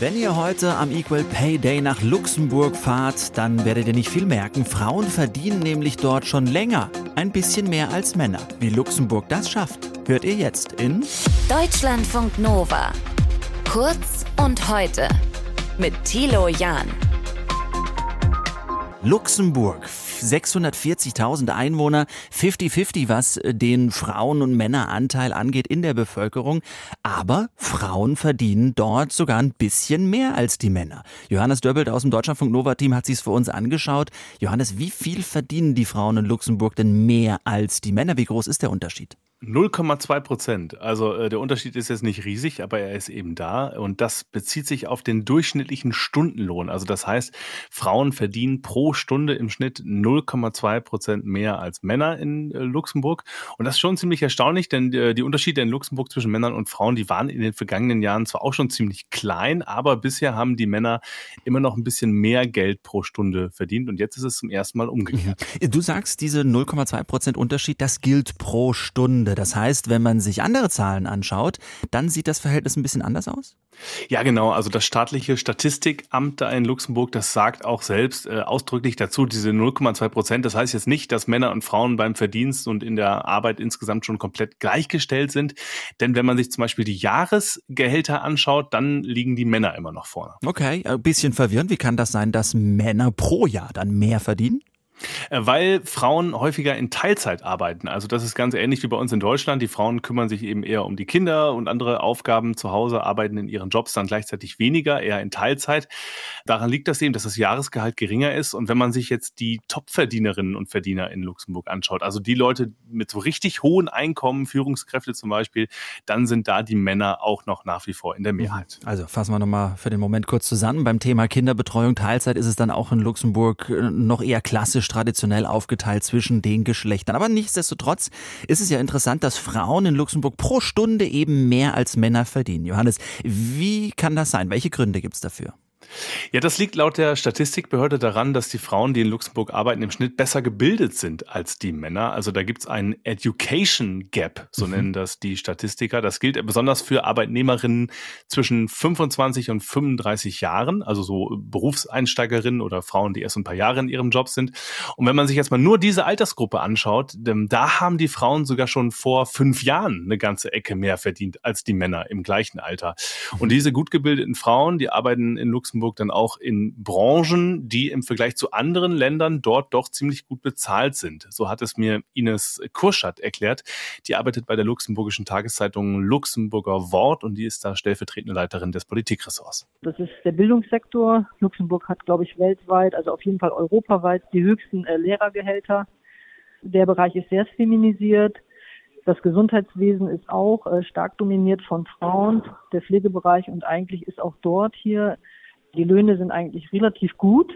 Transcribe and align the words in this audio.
Wenn 0.00 0.16
ihr 0.16 0.36
heute 0.36 0.74
am 0.74 0.90
Equal 0.90 1.24
Pay 1.24 1.58
Day 1.58 1.80
nach 1.80 2.02
Luxemburg 2.02 2.76
fahrt, 2.76 3.38
dann 3.38 3.64
werdet 3.64 3.86
ihr 3.86 3.94
nicht 3.94 4.10
viel 4.10 4.26
merken. 4.26 4.64
Frauen 4.64 5.06
verdienen 5.06 5.60
nämlich 5.60 5.96
dort 5.96 6.26
schon 6.26 6.46
länger 6.46 6.90
ein 7.14 7.30
bisschen 7.30 7.68
mehr 7.68 7.90
als 7.90 8.16
Männer. 8.16 8.40
Wie 8.60 8.70
Luxemburg 8.70 9.28
das 9.28 9.50
schafft, 9.50 9.78
hört 10.06 10.24
ihr 10.24 10.34
jetzt 10.34 10.72
in 10.72 11.04
Deutschlandfunk 11.48 12.38
Nova. 12.38 12.92
Kurz 13.70 14.24
und 14.44 14.68
heute 14.68 15.08
mit 15.78 15.94
Thilo 16.04 16.48
Jahn. 16.48 16.88
Luxemburg. 19.02 19.88
640.000 20.24 21.50
Einwohner, 21.50 22.06
50-50, 22.32 23.08
was 23.08 23.40
den 23.44 23.90
Frauen- 23.90 24.42
und 24.42 24.56
Männeranteil 24.56 25.32
angeht 25.32 25.66
in 25.66 25.82
der 25.82 25.94
Bevölkerung. 25.94 26.60
Aber 27.02 27.48
Frauen 27.56 28.16
verdienen 28.16 28.74
dort 28.74 29.12
sogar 29.12 29.38
ein 29.38 29.52
bisschen 29.52 30.08
mehr 30.08 30.34
als 30.34 30.58
die 30.58 30.70
Männer. 30.70 31.02
Johannes 31.28 31.60
Döbbelt 31.60 31.88
aus 31.88 32.02
dem 32.02 32.10
Deutschlandfunk 32.10 32.52
Nova 32.52 32.74
Team 32.74 32.94
hat 32.94 33.06
sich 33.06 33.20
für 33.20 33.30
uns 33.30 33.48
angeschaut. 33.48 34.10
Johannes, 34.40 34.78
wie 34.78 34.90
viel 34.90 35.22
verdienen 35.22 35.74
die 35.74 35.84
Frauen 35.84 36.16
in 36.16 36.24
Luxemburg 36.24 36.76
denn 36.76 37.06
mehr 37.06 37.40
als 37.44 37.80
die 37.80 37.92
Männer? 37.92 38.16
Wie 38.16 38.24
groß 38.24 38.46
ist 38.46 38.62
der 38.62 38.70
Unterschied? 38.70 39.16
0,2 39.46 40.20
Prozent. 40.20 40.80
Also 40.80 41.14
äh, 41.14 41.28
der 41.28 41.40
Unterschied 41.40 41.76
ist 41.76 41.88
jetzt 41.88 42.02
nicht 42.02 42.24
riesig, 42.24 42.62
aber 42.62 42.78
er 42.78 42.94
ist 42.94 43.08
eben 43.08 43.34
da. 43.34 43.66
Und 43.66 44.00
das 44.00 44.24
bezieht 44.24 44.66
sich 44.66 44.86
auf 44.86 45.02
den 45.02 45.24
durchschnittlichen 45.24 45.92
Stundenlohn. 45.92 46.68
Also 46.68 46.86
das 46.86 47.06
heißt, 47.06 47.32
Frauen 47.70 48.12
verdienen 48.12 48.62
pro 48.62 48.92
Stunde 48.92 49.34
im 49.34 49.50
Schnitt 49.50 49.80
0,2 49.80 50.80
Prozent 50.80 51.24
mehr 51.24 51.58
als 51.58 51.82
Männer 51.82 52.18
in 52.18 52.52
äh, 52.52 52.58
Luxemburg. 52.58 53.24
Und 53.58 53.64
das 53.64 53.74
ist 53.74 53.80
schon 53.80 53.96
ziemlich 53.96 54.22
erstaunlich, 54.22 54.68
denn 54.68 54.92
äh, 54.92 55.14
die 55.14 55.22
Unterschiede 55.22 55.60
in 55.60 55.68
Luxemburg 55.68 56.10
zwischen 56.10 56.30
Männern 56.30 56.54
und 56.54 56.68
Frauen, 56.68 56.96
die 56.96 57.08
waren 57.08 57.28
in 57.28 57.40
den 57.40 57.52
vergangenen 57.52 58.02
Jahren 58.02 58.26
zwar 58.26 58.42
auch 58.42 58.54
schon 58.54 58.70
ziemlich 58.70 59.10
klein, 59.10 59.62
aber 59.62 59.96
bisher 59.96 60.34
haben 60.34 60.56
die 60.56 60.66
Männer 60.66 61.00
immer 61.44 61.60
noch 61.60 61.76
ein 61.76 61.84
bisschen 61.84 62.12
mehr 62.12 62.46
Geld 62.46 62.82
pro 62.82 63.02
Stunde 63.02 63.50
verdient. 63.50 63.88
Und 63.88 64.00
jetzt 64.00 64.16
ist 64.16 64.24
es 64.24 64.36
zum 64.38 64.50
ersten 64.50 64.78
Mal 64.78 64.88
umgekehrt. 64.88 65.44
Du 65.74 65.80
sagst, 65.80 66.20
diese 66.20 66.42
0,2 66.42 67.04
Prozent 67.04 67.36
Unterschied, 67.36 67.80
das 67.80 68.00
gilt 68.00 68.38
pro 68.38 68.72
Stunde. 68.72 69.33
Das 69.34 69.56
heißt, 69.56 69.88
wenn 69.88 70.02
man 70.02 70.20
sich 70.20 70.42
andere 70.42 70.70
Zahlen 70.70 71.06
anschaut, 71.06 71.58
dann 71.90 72.08
sieht 72.08 72.28
das 72.28 72.38
Verhältnis 72.38 72.76
ein 72.76 72.82
bisschen 72.82 73.02
anders 73.02 73.28
aus? 73.28 73.56
Ja, 74.08 74.22
genau. 74.22 74.50
Also 74.50 74.70
das 74.70 74.84
staatliche 74.84 75.36
Statistikamt 75.36 76.40
da 76.40 76.50
in 76.50 76.64
Luxemburg, 76.64 77.12
das 77.12 77.32
sagt 77.32 77.64
auch 77.64 77.82
selbst 77.82 78.26
äh, 78.26 78.40
ausdrücklich 78.40 78.96
dazu, 78.96 79.26
diese 79.26 79.50
0,2 79.50 80.08
Prozent. 80.08 80.44
Das 80.44 80.54
heißt 80.54 80.74
jetzt 80.74 80.86
nicht, 80.86 81.12
dass 81.12 81.26
Männer 81.26 81.50
und 81.50 81.64
Frauen 81.64 81.96
beim 81.96 82.14
Verdienst 82.14 82.68
und 82.68 82.82
in 82.82 82.96
der 82.96 83.26
Arbeit 83.26 83.60
insgesamt 83.60 84.06
schon 84.06 84.18
komplett 84.18 84.60
gleichgestellt 84.60 85.32
sind. 85.32 85.54
Denn 86.00 86.14
wenn 86.14 86.26
man 86.26 86.36
sich 86.36 86.50
zum 86.50 86.62
Beispiel 86.62 86.84
die 86.84 86.96
Jahresgehälter 86.96 88.22
anschaut, 88.22 88.72
dann 88.72 89.02
liegen 89.02 89.36
die 89.36 89.44
Männer 89.44 89.74
immer 89.76 89.92
noch 89.92 90.06
vorne. 90.06 90.34
Okay, 90.44 90.82
ein 90.84 91.02
bisschen 91.02 91.32
verwirrend. 91.32 91.70
Wie 91.70 91.76
kann 91.76 91.96
das 91.96 92.12
sein, 92.12 92.32
dass 92.32 92.54
Männer 92.54 93.10
pro 93.10 93.46
Jahr 93.46 93.70
dann 93.72 93.90
mehr 93.90 94.20
verdienen? 94.20 94.60
Äh, 95.30 95.40
weil 95.42 95.80
Frauen 95.84 96.38
häufiger 96.38 96.76
in 96.76 96.90
Teilzeit 96.90 97.42
arbeiten. 97.42 97.88
Also 97.88 98.08
das 98.08 98.24
ist 98.24 98.34
ganz 98.34 98.54
ähnlich 98.54 98.82
wie 98.82 98.86
bei 98.86 98.96
uns 98.96 99.12
in 99.12 99.20
Deutschland. 99.20 99.62
Die 99.62 99.68
Frauen 99.68 100.02
kümmern 100.02 100.28
sich 100.28 100.42
eben 100.42 100.62
eher 100.62 100.84
um 100.84 100.96
die 100.96 101.06
Kinder 101.06 101.54
und 101.54 101.68
andere 101.68 102.00
Aufgaben 102.00 102.56
zu 102.56 102.70
Hause, 102.70 103.02
arbeiten 103.02 103.36
in 103.36 103.48
ihren 103.48 103.70
Jobs 103.70 103.92
dann 103.92 104.06
gleichzeitig 104.06 104.58
weniger, 104.58 105.02
eher 105.02 105.20
in 105.20 105.30
Teilzeit. 105.30 105.88
Daran 106.46 106.70
liegt 106.70 106.88
das 106.88 107.00
eben, 107.02 107.12
dass 107.12 107.24
das 107.24 107.36
Jahresgehalt 107.36 107.96
geringer 107.96 108.34
ist. 108.34 108.54
Und 108.54 108.68
wenn 108.68 108.78
man 108.78 108.92
sich 108.92 109.10
jetzt 109.10 109.40
die 109.40 109.60
Topverdienerinnen 109.68 110.56
und 110.56 110.70
Verdiener 110.70 111.10
in 111.10 111.22
Luxemburg 111.22 111.68
anschaut, 111.68 112.02
also 112.02 112.20
die 112.20 112.34
Leute 112.34 112.72
mit 112.88 113.10
so 113.10 113.18
richtig 113.18 113.62
hohen 113.62 113.88
Einkommen, 113.88 114.46
Führungskräfte 114.46 115.14
zum 115.14 115.30
Beispiel, 115.30 115.68
dann 116.06 116.26
sind 116.26 116.48
da 116.48 116.62
die 116.62 116.76
Männer 116.76 117.22
auch 117.22 117.46
noch 117.46 117.64
nach 117.64 117.86
wie 117.86 117.92
vor 117.92 118.16
in 118.16 118.22
der 118.22 118.32
Mehrheit. 118.32 118.78
Also 118.84 119.06
fassen 119.06 119.32
wir 119.32 119.38
nochmal 119.38 119.76
für 119.76 119.90
den 119.90 120.00
Moment 120.00 120.26
kurz 120.26 120.48
zusammen. 120.48 120.84
Beim 120.84 120.98
Thema 120.98 121.28
Kinderbetreuung, 121.28 121.94
Teilzeit 121.94 122.36
ist 122.36 122.46
es 122.46 122.56
dann 122.56 122.70
auch 122.70 122.92
in 122.92 123.00
Luxemburg 123.00 123.68
äh, 123.68 123.90
noch 123.90 124.22
eher 124.22 124.40
klassisch 124.40 124.83
traditionell 124.88 125.46
aufgeteilt 125.46 126.04
zwischen 126.04 126.42
den 126.42 126.64
Geschlechtern. 126.64 127.16
Aber 127.16 127.28
nichtsdestotrotz 127.28 128.10
ist 128.46 128.60
es 128.60 128.70
ja 128.70 128.78
interessant, 128.78 129.24
dass 129.24 129.36
Frauen 129.36 129.86
in 129.86 129.94
Luxemburg 129.94 130.36
pro 130.36 130.60
Stunde 130.60 131.06
eben 131.06 131.48
mehr 131.48 131.74
als 131.74 131.96
Männer 131.96 132.24
verdienen. 132.24 132.64
Johannes, 132.64 132.98
wie 133.22 133.90
kann 133.92 134.16
das 134.16 134.30
sein? 134.30 134.50
Welche 134.50 134.70
Gründe 134.70 135.00
gibt 135.00 135.14
es 135.14 135.20
dafür? 135.20 135.54
Ja, 136.32 136.40
das 136.40 136.58
liegt 136.58 136.74
laut 136.74 136.98
der 136.98 137.16
Statistikbehörde 137.16 137.98
daran, 137.98 138.34
dass 138.34 138.48
die 138.48 138.58
Frauen, 138.58 138.94
die 138.94 139.02
in 139.02 139.08
Luxemburg 139.08 139.52
arbeiten, 139.52 139.82
im 139.82 139.90
Schnitt 139.90 140.16
besser 140.16 140.42
gebildet 140.42 140.94
sind 140.94 141.28
als 141.28 141.58
die 141.58 141.72
Männer. 141.72 142.12
Also 142.12 142.32
da 142.32 142.42
gibt's 142.42 142.66
einen 142.66 142.96
Education 143.04 144.10
Gap, 144.10 144.48
so 144.50 144.66
mhm. 144.66 144.72
nennen 144.72 144.92
das 144.92 145.20
die 145.20 145.36
Statistiker. 145.36 146.00
Das 146.00 146.20
gilt 146.20 146.44
besonders 146.46 146.82
für 146.82 147.04
Arbeitnehmerinnen 147.04 147.90
zwischen 148.28 148.68
25 148.68 149.50
und 149.50 149.60
35 149.60 150.40
Jahren, 150.40 150.82
also 150.82 151.02
so 151.02 151.36
Berufseinsteigerinnen 151.38 152.60
oder 152.60 152.82
Frauen, 152.82 153.14
die 153.14 153.22
erst 153.22 153.36
ein 153.36 153.44
paar 153.44 153.54
Jahre 153.54 153.80
in 153.80 153.88
ihrem 153.88 154.10
Job 154.10 154.28
sind. 154.28 154.52
Und 154.96 155.06
wenn 155.06 155.16
man 155.16 155.26
sich 155.26 155.36
jetzt 155.36 155.50
mal 155.50 155.58
nur 155.58 155.78
diese 155.78 156.04
Altersgruppe 156.04 156.60
anschaut, 156.60 157.12
da 157.16 157.80
haben 157.80 157.98
die 157.98 158.08
Frauen 158.08 158.44
sogar 158.44 158.66
schon 158.66 158.90
vor 158.90 159.26
fünf 159.26 159.62
Jahren 159.62 160.02
eine 160.04 160.18
ganze 160.18 160.52
Ecke 160.52 160.76
mehr 160.76 160.98
verdient 160.98 161.44
als 161.44 161.64
die 161.64 161.74
Männer 161.74 162.10
im 162.10 162.22
gleichen 162.22 162.58
Alter. 162.58 162.94
Und 163.38 163.50
diese 163.50 163.72
gut 163.72 163.90
gebildeten 163.90 164.34
Frauen, 164.34 164.78
die 164.78 164.90
arbeiten 164.90 165.36
in 165.36 165.48
Luxemburg 165.48 165.73
Luxemburg 165.74 165.96
dann 165.96 166.10
auch 166.12 166.38
in 166.38 166.74
Branchen, 166.76 167.68
die 167.68 167.90
im 167.90 168.02
Vergleich 168.02 168.36
zu 168.36 168.52
anderen 168.52 168.92
Ländern 168.92 169.42
dort 169.42 169.74
doch 169.74 169.88
ziemlich 169.88 170.28
gut 170.28 170.40
bezahlt 170.40 170.94
sind. 170.94 171.26
So 171.30 171.48
hat 171.48 171.62
es 171.62 171.76
mir 171.76 172.02
Ines 172.12 172.62
Kurschat 172.72 173.18
erklärt. 173.18 173.64
Die 174.06 174.14
arbeitet 174.14 174.46
bei 174.46 174.54
der 174.54 174.64
luxemburgischen 174.64 175.24
Tageszeitung 175.24 176.00
Luxemburger 176.00 176.92
Wort 176.92 177.24
und 177.24 177.34
die 177.36 177.44
ist 177.44 177.64
da 177.64 177.74
stellvertretende 177.74 178.34
Leiterin 178.34 178.70
des 178.70 178.84
Politikressorts. 178.84 179.66
Das 179.82 179.98
ist 179.98 180.12
der 180.24 180.32
Bildungssektor. 180.32 181.28
Luxemburg 181.40 181.88
hat, 181.88 182.04
glaube 182.06 182.22
ich, 182.22 182.38
weltweit, 182.38 182.94
also 182.94 183.12
auf 183.12 183.22
jeden 183.22 183.40
Fall 183.40 183.50
europaweit 183.50 184.22
die 184.32 184.44
höchsten 184.44 184.84
äh, 184.84 184.96
Lehrergehälter. 184.96 185.88
Der 186.62 186.86
Bereich 186.86 187.16
ist 187.16 187.28
sehr 187.30 187.46
feminisiert. 187.46 188.36
Das 189.06 189.20
Gesundheitswesen 189.22 190.08
ist 190.08 190.28
auch 190.28 190.66
äh, 190.66 190.82
stark 190.84 191.18
dominiert 191.18 191.62
von 191.62 191.84
Frauen, 191.98 192.42
der 192.72 192.80
Pflegebereich 192.80 193.48
und 193.48 193.64
eigentlich 193.64 194.06
ist 194.08 194.20
auch 194.20 194.34
dort 194.40 194.74
hier 194.76 195.18
die 195.74 195.84
Löhne 195.84 196.16
sind 196.16 196.30
eigentlich 196.30 196.72
relativ 196.72 197.16
gut. 197.16 197.52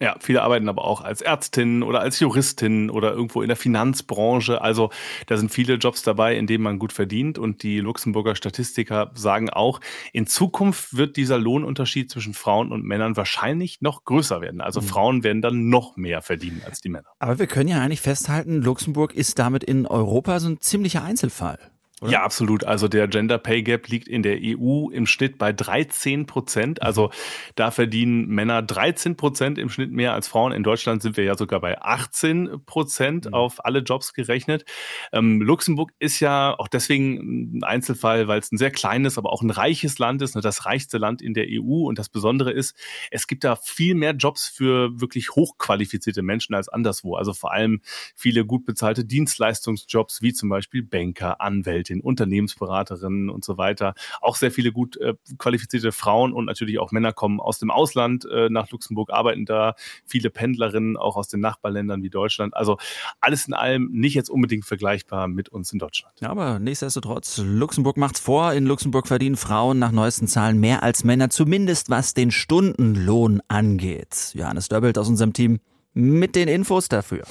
Ja, 0.00 0.16
viele 0.18 0.42
arbeiten 0.42 0.68
aber 0.68 0.84
auch 0.84 1.02
als 1.02 1.22
Ärztin 1.22 1.84
oder 1.84 2.00
als 2.00 2.18
Juristin 2.18 2.90
oder 2.90 3.12
irgendwo 3.12 3.42
in 3.42 3.48
der 3.48 3.56
Finanzbranche. 3.56 4.60
Also 4.60 4.90
da 5.28 5.36
sind 5.36 5.52
viele 5.52 5.74
Jobs 5.74 6.02
dabei, 6.02 6.36
in 6.36 6.48
denen 6.48 6.64
man 6.64 6.80
gut 6.80 6.92
verdient. 6.92 7.38
Und 7.38 7.62
die 7.62 7.78
Luxemburger 7.78 8.34
Statistiker 8.34 9.12
sagen 9.14 9.50
auch, 9.50 9.80
in 10.12 10.26
Zukunft 10.26 10.96
wird 10.96 11.16
dieser 11.16 11.38
Lohnunterschied 11.38 12.10
zwischen 12.10 12.34
Frauen 12.34 12.72
und 12.72 12.84
Männern 12.84 13.16
wahrscheinlich 13.16 13.82
noch 13.82 14.04
größer 14.04 14.40
werden. 14.40 14.60
Also 14.60 14.80
mhm. 14.80 14.84
Frauen 14.84 15.22
werden 15.22 15.42
dann 15.42 15.68
noch 15.68 15.96
mehr 15.96 16.22
verdienen 16.22 16.62
als 16.66 16.80
die 16.80 16.88
Männer. 16.88 17.08
Aber 17.20 17.38
wir 17.38 17.46
können 17.46 17.68
ja 17.68 17.80
eigentlich 17.80 18.00
festhalten, 18.00 18.62
Luxemburg 18.62 19.14
ist 19.14 19.38
damit 19.38 19.62
in 19.62 19.86
Europa 19.86 20.40
so 20.40 20.48
ein 20.48 20.60
ziemlicher 20.60 21.04
Einzelfall. 21.04 21.58
Oder? 22.04 22.12
Ja, 22.12 22.22
absolut. 22.22 22.64
Also 22.64 22.86
der 22.86 23.08
Gender 23.08 23.38
Pay 23.38 23.62
Gap 23.62 23.88
liegt 23.88 24.08
in 24.08 24.22
der 24.22 24.36
EU 24.38 24.90
im 24.90 25.06
Schnitt 25.06 25.38
bei 25.38 25.54
13 25.54 26.26
Prozent. 26.26 26.82
Also 26.82 27.10
da 27.54 27.70
verdienen 27.70 28.26
Männer 28.26 28.60
13 28.60 29.16
Prozent 29.16 29.58
im 29.58 29.70
Schnitt 29.70 29.90
mehr 29.90 30.12
als 30.12 30.28
Frauen. 30.28 30.52
In 30.52 30.62
Deutschland 30.62 31.00
sind 31.00 31.16
wir 31.16 31.24
ja 31.24 31.34
sogar 31.34 31.62
bei 31.62 31.80
18 31.80 32.60
Prozent 32.66 33.24
mhm. 33.24 33.32
auf 33.32 33.64
alle 33.64 33.78
Jobs 33.78 34.12
gerechnet. 34.12 34.66
Ähm, 35.12 35.40
Luxemburg 35.40 35.92
ist 35.98 36.20
ja 36.20 36.54
auch 36.58 36.68
deswegen 36.68 37.56
ein 37.56 37.64
Einzelfall, 37.64 38.28
weil 38.28 38.38
es 38.38 38.52
ein 38.52 38.58
sehr 38.58 38.70
kleines, 38.70 39.16
aber 39.16 39.32
auch 39.32 39.40
ein 39.40 39.50
reiches 39.50 39.98
Land 39.98 40.20
ist, 40.20 40.34
ne, 40.34 40.42
das 40.42 40.66
reichste 40.66 40.98
Land 40.98 41.22
in 41.22 41.32
der 41.32 41.46
EU. 41.48 41.86
Und 41.88 41.98
das 41.98 42.10
Besondere 42.10 42.52
ist, 42.52 42.76
es 43.10 43.26
gibt 43.26 43.44
da 43.44 43.56
viel 43.56 43.94
mehr 43.94 44.12
Jobs 44.12 44.46
für 44.46 45.00
wirklich 45.00 45.30
hochqualifizierte 45.30 46.20
Menschen 46.20 46.54
als 46.54 46.68
anderswo. 46.68 47.14
Also 47.14 47.32
vor 47.32 47.52
allem 47.52 47.80
viele 48.14 48.44
gut 48.44 48.66
bezahlte 48.66 49.06
Dienstleistungsjobs, 49.06 50.20
wie 50.20 50.34
zum 50.34 50.50
Beispiel 50.50 50.82
Banker, 50.82 51.40
Anwälte, 51.40 51.93
den 51.94 52.00
Unternehmensberaterinnen 52.00 53.30
und 53.30 53.44
so 53.44 53.56
weiter. 53.56 53.94
Auch 54.20 54.36
sehr 54.36 54.50
viele 54.50 54.72
gut 54.72 54.96
äh, 54.96 55.14
qualifizierte 55.38 55.92
Frauen 55.92 56.32
und 56.32 56.44
natürlich 56.44 56.78
auch 56.78 56.92
Männer 56.92 57.12
kommen 57.12 57.40
aus 57.40 57.58
dem 57.58 57.70
Ausland 57.70 58.26
äh, 58.30 58.48
nach 58.50 58.70
Luxemburg, 58.70 59.10
arbeiten 59.12 59.44
da. 59.46 59.74
Viele 60.04 60.30
Pendlerinnen 60.30 60.96
auch 60.96 61.16
aus 61.16 61.28
den 61.28 61.40
Nachbarländern 61.40 62.02
wie 62.02 62.10
Deutschland. 62.10 62.56
Also 62.56 62.78
alles 63.20 63.46
in 63.46 63.54
allem 63.54 63.90
nicht 63.92 64.14
jetzt 64.14 64.30
unbedingt 64.30 64.64
vergleichbar 64.64 65.28
mit 65.28 65.48
uns 65.48 65.72
in 65.72 65.78
Deutschland. 65.78 66.20
Ja, 66.20 66.30
aber 66.30 66.58
nichtsdestotrotz, 66.58 67.38
Luxemburg 67.38 67.96
macht's 67.96 68.20
vor. 68.20 68.52
In 68.52 68.66
Luxemburg 68.66 69.06
verdienen 69.06 69.36
Frauen 69.36 69.78
nach 69.78 69.92
neuesten 69.92 70.26
Zahlen 70.26 70.58
mehr 70.58 70.82
als 70.82 71.04
Männer, 71.04 71.30
zumindest 71.30 71.90
was 71.90 72.14
den 72.14 72.30
Stundenlohn 72.30 73.40
angeht. 73.48 74.32
Johannes 74.34 74.68
Döbbelt 74.68 74.98
aus 74.98 75.08
unserem 75.08 75.32
Team 75.32 75.60
mit 75.94 76.34
den 76.34 76.48
Infos 76.48 76.88
dafür. 76.88 77.24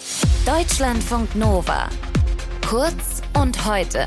Deutschlandfunk 0.45 1.35
Nova. 1.35 1.89
Kurz 2.65 3.21
und 3.39 3.65
heute. 3.65 4.05